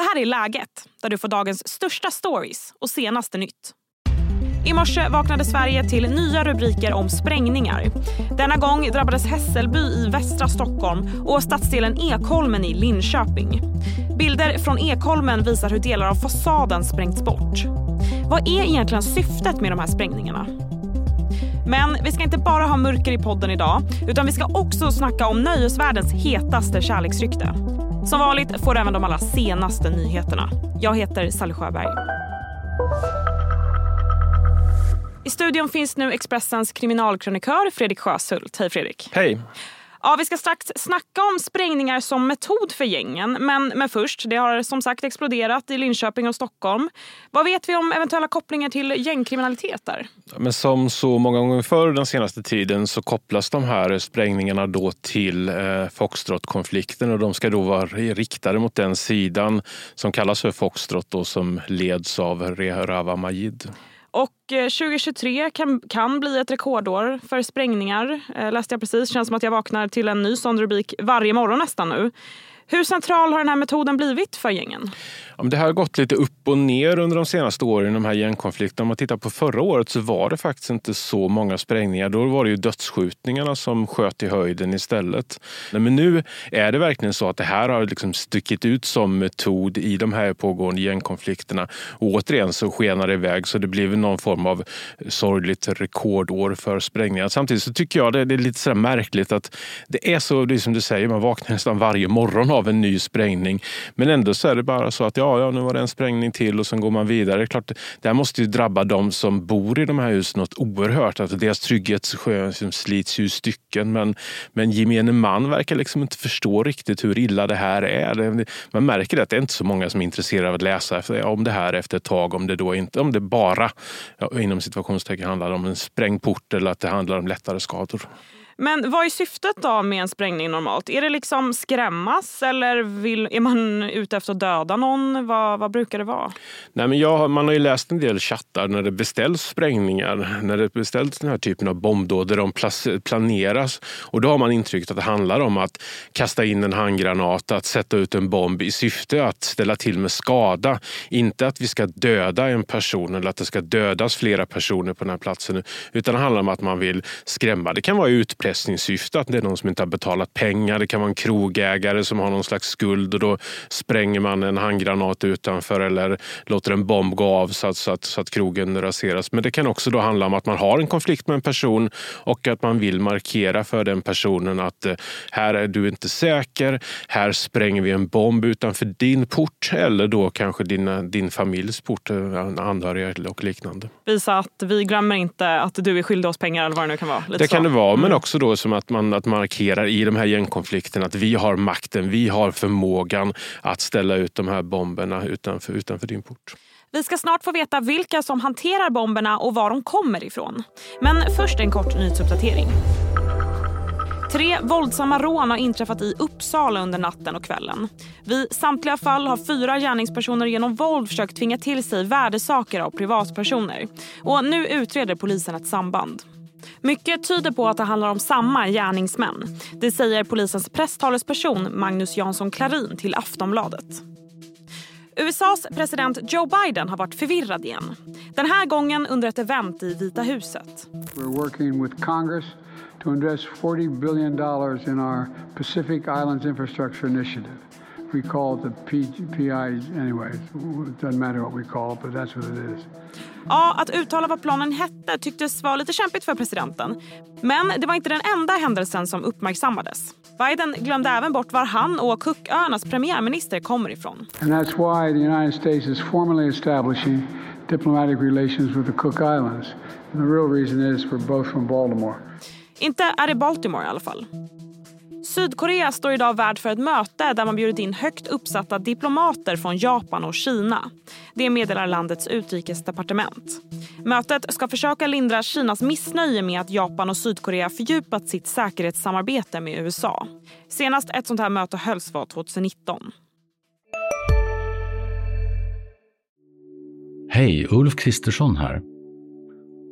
[0.00, 3.72] Det här är Läget, där du får dagens största stories och senaste nytt.
[4.66, 7.84] I morse vaknade Sverige till nya rubriker om sprängningar.
[8.36, 13.60] Denna gång drabbades Hässelby i västra Stockholm och stadsdelen Ekholmen i Linköping.
[14.18, 17.64] Bilder från Ekholmen visar hur delar av fasaden sprängts bort.
[18.24, 20.46] Vad är egentligen syftet med de här sprängningarna?
[21.66, 25.26] Men vi ska inte bara ha mörker i podden idag utan vi ska också snacka
[25.26, 27.54] om nöjesvärldens hetaste kärleksrykte.
[28.10, 30.50] Som vanligt får du även de allra senaste nyheterna.
[30.80, 31.86] Jag heter Sally Sjöberg.
[35.24, 38.56] I studion finns nu Expressens kriminalkrönikör Fredrik Sjöshult.
[38.56, 39.08] Hej Fredrik.
[39.12, 39.40] Hej.
[40.02, 43.36] Ja, vi ska strax snacka om sprängningar som metod för gängen.
[43.40, 46.90] Men, men först, det har som sagt exploderat i Linköping och Stockholm.
[47.30, 50.06] Vad vet vi om eventuella kopplingar till gängkriminalitet där?
[50.36, 54.92] Men som så många gånger förr den senaste tiden så kopplas de här sprängningarna då
[55.00, 55.54] till eh,
[55.92, 59.62] Foxtrot-konflikten och de ska då vara riktade mot den sidan
[59.94, 63.70] som kallas för Foxtrot och som leds av Rehrava Majid.
[64.10, 68.20] Och eh, 2023 kan, kan bli ett rekordår för sprängningar.
[68.34, 69.10] Eh, läste jag precis.
[69.10, 72.10] Känns som att jag vaknar till en ny sån rubrik varje morgon nästan nu.
[72.70, 74.90] Hur central har den här metoden blivit för gängen?
[75.38, 78.84] Ja, det har gått lite upp och ner under de senaste åren, de här gängkonflikterna.
[78.84, 82.08] Om man tittar på förra året så var det faktiskt inte så många sprängningar.
[82.08, 85.40] Då var det ju dödsskjutningarna som sköt i höjden istället.
[85.72, 89.78] Men nu är det verkligen så att det här har liksom stuckit ut som metod
[89.78, 91.68] i de här pågående gängkonflikterna.
[91.72, 94.64] Och återigen så skenar det iväg så det blir någon form av
[95.08, 97.28] sorgligt rekordår för sprängningar.
[97.28, 99.56] Samtidigt så tycker jag det är lite så märkligt att
[99.88, 102.68] det är så, det är som du säger, man vaknar nästan varje morgon av av
[102.68, 103.62] en ny sprängning.
[103.94, 106.32] Men ändå så är det bara så att ja, ja, nu var det en sprängning
[106.32, 107.46] till och sen går man vidare.
[107.46, 111.20] Klart, det här måste ju drabba de som bor i de här husen något oerhört.
[111.20, 112.14] Alltså deras trygghet
[112.70, 113.92] slits ju i stycken.
[113.92, 114.14] Men,
[114.52, 118.46] men gemene man verkar liksom inte förstå riktigt hur illa det här är.
[118.70, 121.44] Man märker att det är inte så många som är intresserade av att läsa om
[121.44, 122.34] det här efter ett tag.
[122.34, 123.70] Om det, då inte, om det bara
[124.18, 128.02] ja, inom situationstecken handlar om en sprängd port eller att det handlar om lättare skador.
[128.62, 130.90] Men vad är syftet då med en sprängning normalt?
[130.90, 135.26] Är det liksom skrämmas eller vill, är man ute efter att döda någon?
[135.26, 136.32] Vad, vad brukar det vara?
[136.72, 140.56] Nej, men jag, man har ju läst en del chattar när det beställs sprängningar, när
[140.56, 142.52] det beställs den här typen av bombdåd där de
[143.00, 143.80] planeras.
[144.00, 145.82] Och då har man intrycket att det handlar om att
[146.12, 150.12] kasta in en handgranat, att sätta ut en bomb i syfte att ställa till med
[150.12, 150.80] skada.
[151.08, 155.04] Inte att vi ska döda en person eller att det ska dödas flera personer på
[155.04, 155.62] den här platsen.
[155.92, 157.72] Utan det handlar om att man vill skrämma.
[157.72, 159.20] Det kan vara utpressning utpressningssyfte.
[159.20, 160.78] Att det är någon som inte har betalat pengar.
[160.78, 163.38] Det kan vara en krogägare som har någon slags skuld och då
[163.68, 168.04] spränger man en handgranat utanför eller låter en bomb gå av så att, så att,
[168.04, 169.32] så att krogen raseras.
[169.32, 171.90] Men det kan också då handla om att man har en konflikt med en person
[172.24, 174.94] och att man vill markera för den personen att eh,
[175.30, 176.80] här är du inte säker.
[177.08, 182.10] Här spränger vi en bomb utanför din port eller då kanske din, din familjs port,
[182.10, 182.16] eh,
[182.58, 183.88] anhöriga och liknande.
[184.06, 186.96] Visa att vi glömmer inte att du är skyldig oss pengar eller vad det nu
[186.96, 187.24] kan vara.
[187.38, 187.68] Det kan så.
[187.68, 188.16] det vara, men mm.
[188.16, 192.10] också då som att man att markerar i de här gängkonflikterna att vi har makten,
[192.10, 196.54] vi har förmågan att ställa ut de här bomberna utanför, utanför din port.
[196.92, 200.62] Vi ska snart få veta vilka som hanterar bomberna och var de kommer ifrån.
[201.00, 202.66] Men först en kort nyhetsuppdatering.
[204.32, 207.88] Tre våldsamma rån har inträffat i Uppsala under natten och kvällen.
[208.24, 213.86] Vid samtliga fall har fyra gärningspersoner genom våld försökt tvinga till sig värdesaker av privatpersoner.
[214.22, 216.22] Och nu utreder polisen ett samband.
[216.82, 219.44] Mycket tyder på att det handlar om samma gärningsmän.
[219.72, 224.02] Det säger polisens presstalesperson Magnus Jansson Klarin till Aftonbladet.
[225.16, 227.94] USAs president Joe Biden har varit förvirrad igen.
[228.34, 230.86] Den här gången under ett event i Vita huset.
[230.92, 232.44] We're working with Congress
[233.02, 237.56] to invest 40 billion dollars in our Pacific Islands Infrastructure Initiative.
[238.12, 238.70] We call it the
[239.36, 240.30] PI anyway.
[240.30, 242.84] It doesn't matter what we call it, but that's what it is.
[243.48, 247.00] Ja, att uttala vad planen hette tycktes vara lite kämpigt för presidenten.
[247.40, 250.14] Men det var inte den enda händelsen som uppmärksammades.
[250.38, 254.26] Biden glömde även bort var han och Cooköarnas premiärminister kommer ifrån.
[254.40, 257.22] And that's why the United States is formally establishing
[257.68, 259.66] diplomatic relations with the Cook Islands.
[260.12, 262.14] And the real reason is we're both from Baltimore.
[262.78, 264.26] Inte är det Baltimore i alla fall.
[265.34, 269.76] Sydkorea står idag värd för ett möte där man bjudit in högt uppsatta diplomater från
[269.76, 270.90] Japan och Kina.
[271.34, 273.62] Det meddelar landets utrikesdepartement.
[274.04, 279.78] Mötet ska försöka lindra Kinas missnöje med att Japan och Sydkorea fördjupat sitt säkerhetssamarbete med
[279.84, 280.26] USA.
[280.68, 283.12] Senast ett sånt här möte hölls var 2019.
[287.30, 288.82] Hej, Ulf Kristersson här.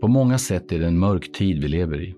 [0.01, 2.18] På många sätt är det en mörk tid vi lever i.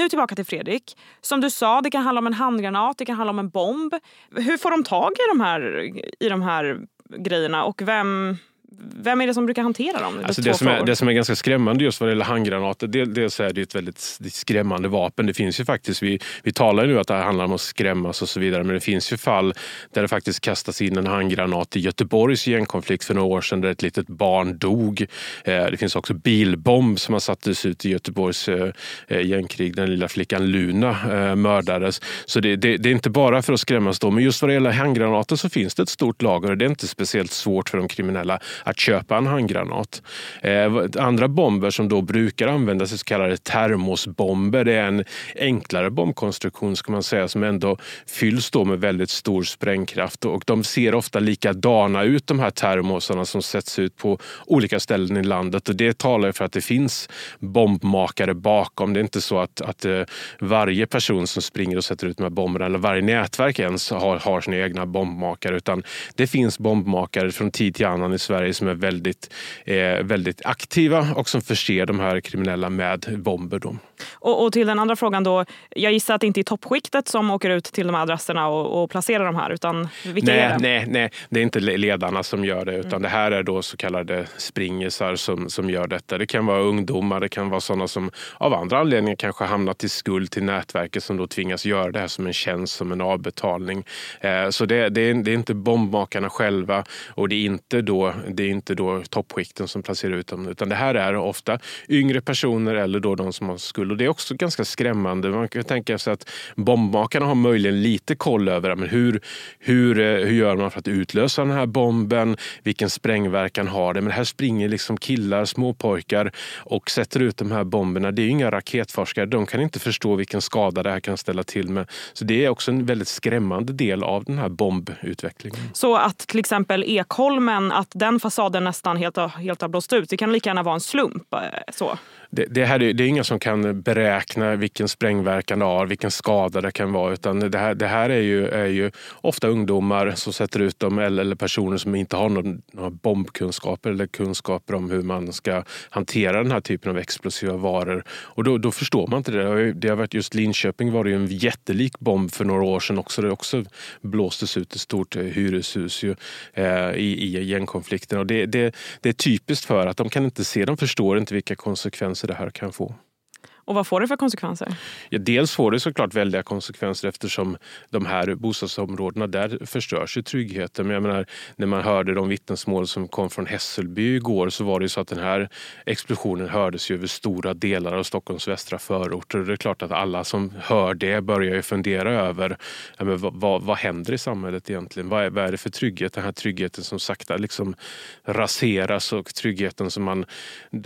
[0.00, 0.96] Nu tillbaka till Fredrik.
[1.20, 3.94] Som du sa, det kan handla om en handgranat, det kan handla om en bomb.
[4.36, 6.80] Hur får de tag i de här, i de här
[7.18, 8.36] grejerna och vem,
[8.78, 10.20] vem är det som brukar hantera dem?
[10.24, 13.40] Alltså det, som är, det som är ganska skrämmande just vad det gäller handgranater, dels
[13.40, 13.98] är det ett väldigt
[14.32, 15.26] skrämmande vapen.
[15.26, 18.28] Det finns ju faktiskt, vi, vi talar nu att det handlar om att skrämmas och
[18.28, 19.54] så vidare, men det finns ju fall
[19.92, 23.70] där det faktiskt kastas in en handgranat i Göteborgs gängkonflikt för några år sedan där
[23.70, 25.06] ett litet barn dog.
[25.44, 28.72] Eh, det finns också bilbomb som har sattes ut i Göteborgs eh,
[29.08, 29.76] eh, gängkrig.
[29.76, 30.96] Den lilla flickan Luna
[31.36, 32.00] mördades.
[32.26, 34.54] Så det, det, det är inte bara för att skrämmas då, men just vad det
[34.54, 37.78] gäller handgranater så finns det ett stort lager och det är inte speciellt svårt för
[37.78, 40.02] de kriminella att köpa en handgranat.
[40.42, 44.64] Eh, andra bomber som då brukar användas är så kallade termosbomber.
[44.64, 45.04] Det är en
[45.38, 47.76] enklare bombkonstruktion ska man säga som ändå
[48.06, 53.24] fylls då med väldigt stor sprängkraft och de ser ofta likadana ut de här termosarna
[53.24, 57.08] som sätts ut på olika ställen i landet och det talar för att det finns
[57.38, 58.92] bombmakare bakom.
[58.92, 60.02] Det är inte så att, att eh,
[60.40, 64.18] varje person som springer och sätter ut de här bomberna eller varje nätverk ens har,
[64.18, 65.82] har sina egna bombmakare utan
[66.14, 69.32] det finns bombmakare från tid till annan i Sverige som är väldigt,
[69.64, 73.58] eh, väldigt aktiva och som förser de här kriminella med bomber.
[73.58, 73.76] Då.
[74.12, 75.44] Och, och, till den andra frågan då.
[75.70, 78.82] Jag gissar att det inte är toppskiktet som åker ut till de här adresserna och,
[78.82, 79.50] och placerar de här.
[79.50, 80.58] Utan vilka nej, är det?
[80.58, 82.76] Nej, nej, det är inte ledarna som gör det.
[82.76, 83.02] Utan mm.
[83.02, 86.18] det här är då så kallade springisar som, som gör detta.
[86.18, 89.88] Det kan vara ungdomar, det kan vara sådana som av andra anledningar kanske hamnat i
[89.88, 93.84] skuld till nätverket som då tvingas göra det här som en tjänst, som en avbetalning.
[94.20, 98.14] Eh, så det, det, är, det är inte bombmakarna själva och det är inte då,
[98.28, 100.48] det är inte då toppskikten som placerar ut dem.
[100.48, 101.58] Utan det här är ofta
[101.88, 103.89] yngre personer eller då de som har skuld.
[103.90, 105.28] Och det är också ganska skrämmande.
[105.28, 109.20] Man kan tänka sig att bombmakarna har möjligen lite koll över men hur,
[109.58, 112.36] hur, eh, hur gör man för att utlösa den här bomben?
[112.62, 114.00] Vilken sprängverkan har det?
[114.00, 118.10] Men här springer liksom killar, småpojkar och sätter ut de här bomberna.
[118.10, 119.26] Det är inga raketforskare.
[119.26, 121.90] De kan inte förstå vilken skada det här kan ställa till med.
[122.12, 125.60] Så det är också en väldigt skrämmande del av den här bombutvecklingen.
[125.72, 130.16] Så att till exempel Ekholmen, att den fasaden nästan helt, helt har blåst ut, det
[130.16, 131.34] kan lika gärna vara en slump?
[131.34, 131.40] Eh,
[131.72, 131.98] så
[132.30, 136.60] det, det, här, det är ingen som kan beräkna vilken sprängverkan det har, vilken skada
[136.60, 137.12] det kan vara.
[137.12, 138.90] Utan det här, det här är, ju, är ju
[139.20, 143.90] ofta ungdomar som sätter ut dem eller, eller personer som inte har någon, några bombkunskaper
[143.90, 148.04] eller kunskaper om hur man ska hantera den här typen av explosiva varor.
[148.10, 149.72] Och då, då förstår man inte det.
[149.72, 152.98] det har varit just Linköping var det ju en jättelik bomb för några år sedan
[152.98, 153.22] också.
[153.22, 153.64] Det också
[154.00, 156.16] blåstes ut ett stort eh, hyreshus ju,
[156.54, 158.18] eh, i, i gängkonflikten.
[158.18, 161.34] Och det, det, det är typiskt för att de kan inte se, de förstår inte
[161.34, 162.94] vilka konsekvenser konsekvenser det här kan få.
[163.70, 164.74] Och vad får det för konsekvenser?
[165.08, 167.56] Ja, dels får det såklart väldiga konsekvenser eftersom
[167.90, 170.86] de här bostadsområdena, där förstörs ju tryggheten.
[170.86, 171.26] Men jag menar,
[171.56, 175.08] när man hörde de vittnesmål som kom från Hässelby igår så var det så att
[175.08, 175.48] den här
[175.86, 179.38] explosionen hördes ju över stora delar av Stockholms västra förorter.
[179.38, 182.56] Det är klart att alla som hör det börjar ju fundera över
[182.98, 185.08] ja, men vad, vad, vad händer i samhället egentligen?
[185.08, 186.12] Vad är, vad är det för trygghet?
[186.12, 187.74] Den här tryggheten som sakta liksom
[188.24, 190.24] raseras och tryggheten som man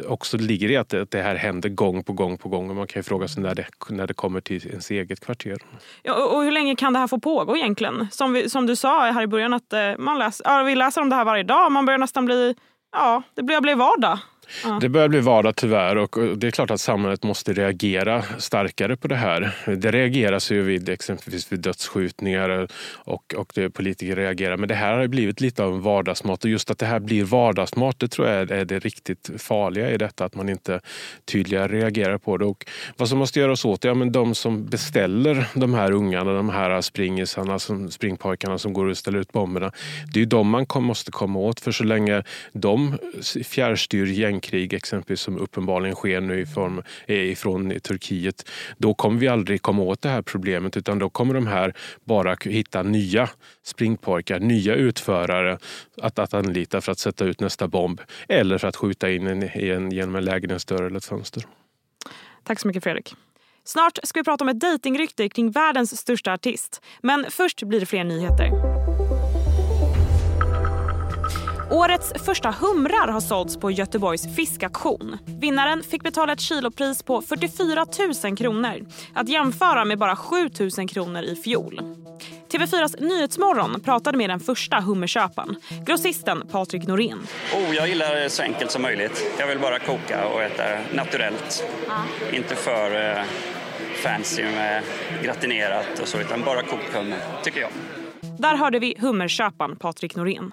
[0.07, 2.87] också ligger i att det, att det här händer gång på gång på gång man
[2.87, 5.57] kan ju fråga sig när det, när det kommer till ens eget kvarter.
[6.03, 8.09] Ja, och hur länge kan det här få pågå egentligen?
[8.11, 11.01] Som, vi, som du sa här i början, att eh, man läser, ja, vi läser
[11.01, 11.73] om det här varje dag.
[11.73, 12.55] Man börjar nästan bli,
[12.93, 14.19] ja, det blir vardag.
[14.65, 14.79] Ja.
[14.81, 19.09] Det börjar bli vardag tyvärr och det är klart att samhället måste reagera starkare på
[19.09, 19.57] det här.
[19.77, 24.57] Det reageras ju vid exempelvis vid dödsskjutningar och, och det, politiker reagerar.
[24.57, 27.25] Men det här har blivit lite av en vardagsmat och just att det här blir
[27.25, 30.81] vardagsmat det tror jag är det riktigt farliga i detta att man inte
[31.25, 32.45] tydligare reagerar på det.
[32.45, 36.33] Och vad som måste göras åt det, ja men de som beställer de här ungarna,
[36.33, 39.73] de här springisarna, som, springpojkarna som går och ställer ut bomberna.
[40.13, 42.23] Det är ju de man måste komma åt för så länge
[42.53, 42.99] de
[43.45, 44.07] fjärrstyr
[44.41, 48.51] gäng exempelvis som uppenbarligen sker nu ifrån, eh, ifrån Turkiet.
[48.79, 51.75] Då kommer vi aldrig komma åt det här problemet utan då kommer de här
[52.05, 53.29] bara hitta nya
[53.63, 55.59] springpojkar, nya utförare
[56.03, 59.43] att, att anlita för att sätta ut nästa bomb eller för att skjuta in en,
[59.43, 61.43] en, genom en lägenhetsdörr eller ett fönster.
[62.43, 63.15] Tack så mycket Fredrik.
[63.65, 66.83] Snart ska vi prata om ett dejtingrykte kring världens största artist.
[67.03, 68.94] Men först blir det fler nyheter.
[71.71, 75.19] Årets första humrar har sålts på Göteborgs fiskaktion.
[75.41, 77.87] Vinnaren fick betala ett kilopris på 44
[78.25, 78.87] 000 kronor.
[79.15, 80.37] Att jämföra med bara 7
[80.79, 81.81] 000 kronor i fjol.
[82.53, 85.57] TV4s Nyhetsmorgon pratade med den första hummerköparen,
[85.87, 87.27] grossisten Patrik Norén.
[87.55, 89.35] Oh, jag gillar det så enkelt som möjligt.
[89.39, 91.65] Jag vill bara koka och äta naturellt.
[91.89, 92.37] Ja.
[92.37, 93.25] Inte för eh,
[94.03, 94.83] fancy med
[95.23, 97.71] gratinerat och så, utan bara kokt hummer, tycker jag.
[98.39, 100.53] Där hörde vi hummerköparen Patrik Norén.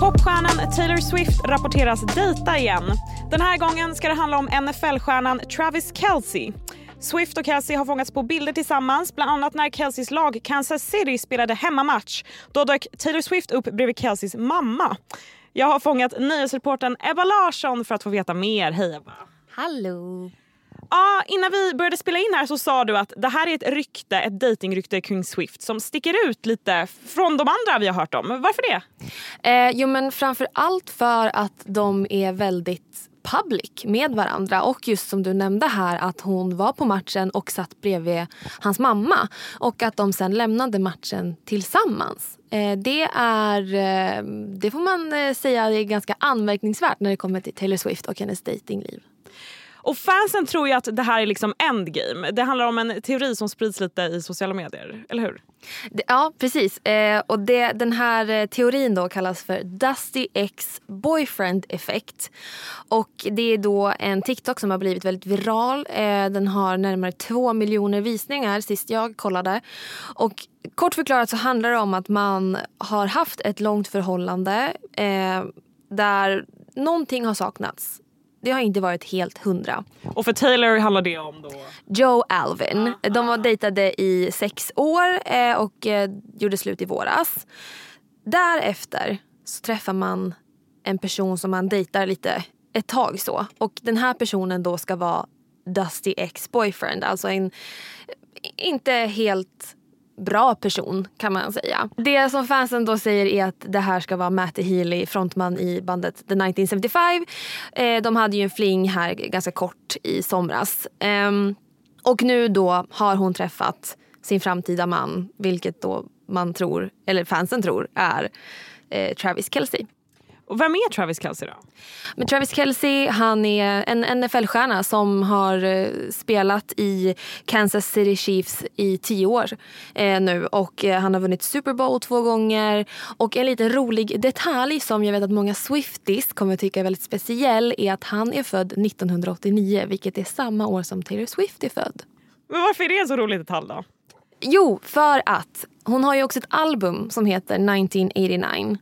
[0.00, 2.82] Popstjärnan Taylor Swift rapporteras dejta igen.
[3.30, 6.52] Den här gången ska det handla om NFL-stjärnan Travis Kelce.
[7.00, 11.18] Swift och Kelce har fångats på bilder tillsammans, bland annat när Kelseys lag Kansas City
[11.18, 12.24] spelade hemmamatch.
[12.52, 14.96] Då dök Taylor Swift upp bredvid Kelseys mamma.
[15.52, 18.72] Jag har fångat nyhetsreporten Ebba Larsson för att få veta mer.
[18.72, 19.12] Hej Ebba!
[19.50, 20.30] Hallå!
[20.90, 23.68] Ah, innan vi började spela in här så sa du att det här är ett
[23.68, 28.14] rykte, ett datingrykte kring Swift som sticker ut lite från de andra vi har hört
[28.14, 28.28] om.
[28.28, 28.82] Varför det?
[29.50, 35.08] Eh, jo men framför allt för att de är väldigt public med varandra och just
[35.08, 38.26] som du nämnde här att hon var på matchen och satt bredvid
[38.60, 39.28] hans mamma
[39.58, 42.38] och att de sen lämnade matchen tillsammans.
[42.50, 44.22] Eh, det är, eh,
[44.58, 48.20] det får man eh, säga är ganska anmärkningsvärt när det kommer till Taylor Swift och
[48.20, 49.00] hennes datingliv.
[49.82, 52.30] Och fansen tror ju att det här är liksom endgame.
[52.30, 55.42] Det handlar om en teori som sprids lite i sociala medier, eller hur?
[56.06, 56.78] Ja, precis.
[56.78, 62.30] Eh, och det, den här eh, teorin då kallas för Dusty X Boyfriend Effect.
[62.88, 65.86] Och det är då en TikTok som har blivit väldigt viral.
[65.90, 69.60] Eh, den har närmare två miljoner visningar sist jag kollade.
[70.14, 70.32] Och
[70.74, 75.44] kort förklarat så handlar det om att man har haft ett långt förhållande eh,
[75.90, 76.44] där
[76.74, 78.00] någonting har saknats
[78.42, 79.84] det har inte varit helt hundra.
[80.14, 81.50] Och för Taylor handlar det om då?
[81.86, 82.92] Joe Alvin.
[83.02, 87.46] De var dejtade i sex år eh, och eh, gjorde slut i våras.
[88.24, 90.34] Därefter så träffar man
[90.84, 93.46] en person som man dejtar lite ett tag så.
[93.58, 95.26] Och den här personen då ska vara
[95.66, 97.04] Dusty ex-boyfriend.
[97.04, 97.50] Alltså en
[98.56, 99.76] inte helt
[100.20, 101.88] bra person kan man säga.
[101.96, 105.82] Det som fansen då säger är att det här ska vara Matty Healy, frontman i
[105.82, 107.26] bandet The 1975.
[107.72, 110.86] Eh, de hade ju en fling här ganska kort i somras.
[110.98, 111.30] Eh,
[112.02, 117.62] och nu då har hon träffat sin framtida man, vilket då man tror, eller fansen
[117.62, 118.28] tror, är
[118.90, 119.78] eh, Travis Kelce.
[120.50, 121.52] Och vem är Travis Kelce då?
[122.16, 127.14] Men Travis Kelce han är en NFL-stjärna som har eh, spelat i
[127.44, 129.46] Kansas City Chiefs i tio år
[129.94, 130.46] eh, nu.
[130.46, 132.86] Och eh, Han har vunnit Super Bowl två gånger.
[133.16, 137.02] Och En liten rolig detalj som jag vet att många Swifties kommer tycka är väldigt
[137.02, 141.68] speciell är att han är född 1989 vilket är samma år som Taylor Swift är
[141.68, 142.02] född.
[142.48, 143.84] Men Varför är det en så rolig detalj då?
[144.40, 148.78] Jo, för att hon har ju också ett album som heter 1989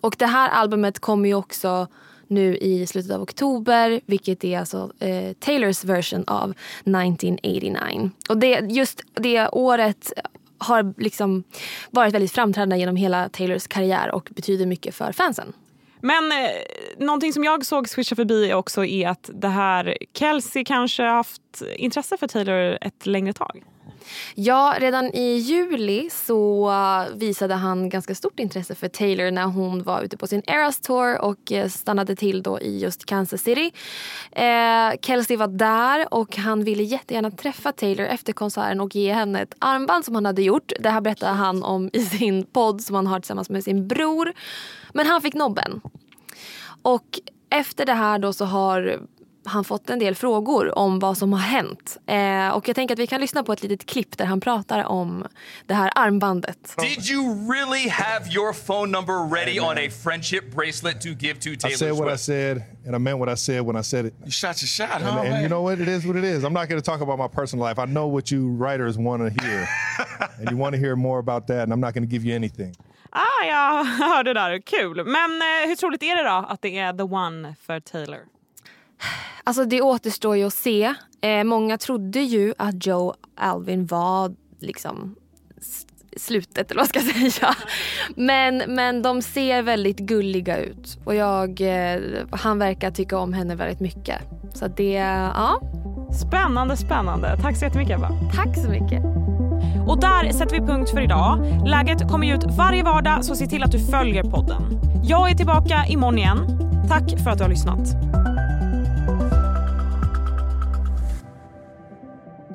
[0.00, 1.88] och det här albumet kommer ju också
[2.26, 8.10] nu i slutet av oktober vilket är alltså eh, Taylors version av 1989.
[8.28, 10.12] Och det, just det året
[10.58, 11.44] har liksom
[11.90, 15.52] varit väldigt framträdande genom hela Taylors karriär och betyder mycket för fansen.
[16.00, 16.48] Men eh,
[16.98, 22.16] någonting som jag såg swisha förbi också är att det här Kelsey kanske haft intresse
[22.16, 23.62] för Taylor ett längre tag.
[24.34, 29.82] Ja, redan i juli så eh, visade han ganska stort intresse för Taylor när hon
[29.82, 33.72] var ute på sin Eras Tour och eh, stannade till då i just Kansas City.
[34.32, 39.42] Eh, Kelsey var där och han ville jättegärna träffa Taylor efter konserten och ge henne
[39.42, 40.72] ett armband som han hade gjort.
[40.80, 44.32] Det här berättade han om i sin podd som han har tillsammans med sin bror.
[44.92, 45.80] Men han fick nobben.
[46.82, 47.20] Och
[47.50, 49.00] efter det här då så har
[49.50, 51.98] han fått en del frågor om vad som har hänt.
[52.06, 54.84] Eh, och jag tänker att vi kan lyssna på ett litet klipp där han pratar
[54.84, 55.24] om
[55.66, 56.74] det här armbandet.
[56.78, 61.40] Did you really have your phone number ready on a friendship bracelet to give to
[61.40, 64.06] Taylor I said what I said and I meant what I said when I said
[64.06, 64.14] it.
[64.24, 65.20] You shot your shot, and, huh?
[65.20, 65.80] And, you know what?
[65.80, 66.44] It is what it is.
[66.44, 67.78] I'm not going to talk about my personal life.
[67.78, 69.68] I know what you writers want to hear.
[70.38, 72.34] and you want to hear more about that and I'm not going to give you
[72.34, 72.74] anything.
[73.12, 74.58] Ah, jag hörde det där.
[74.58, 75.04] Kul.
[75.04, 78.20] Men eh, hur troligt är det då att det är the one för Taylor?
[79.44, 80.94] Alltså det återstår ju att se.
[81.20, 85.16] Eh, många trodde ju att Joe Alvin var liksom
[86.16, 87.54] slutet eller vad ska jag säga.
[88.16, 93.54] Men, men de ser väldigt gulliga ut och jag, eh, han verkar tycka om henne
[93.54, 94.18] väldigt mycket.
[94.54, 95.60] Så det, ja.
[96.26, 97.38] Spännande, spännande.
[97.42, 98.08] Tack så jättemycket Ebba.
[98.34, 99.02] Tack så mycket.
[99.88, 101.38] Och där sätter vi punkt för idag.
[101.66, 104.62] Läget kommer ut varje vardag så se till att du följer podden.
[105.04, 106.38] Jag är tillbaka imorgon igen.
[106.88, 107.80] Tack för att du har lyssnat.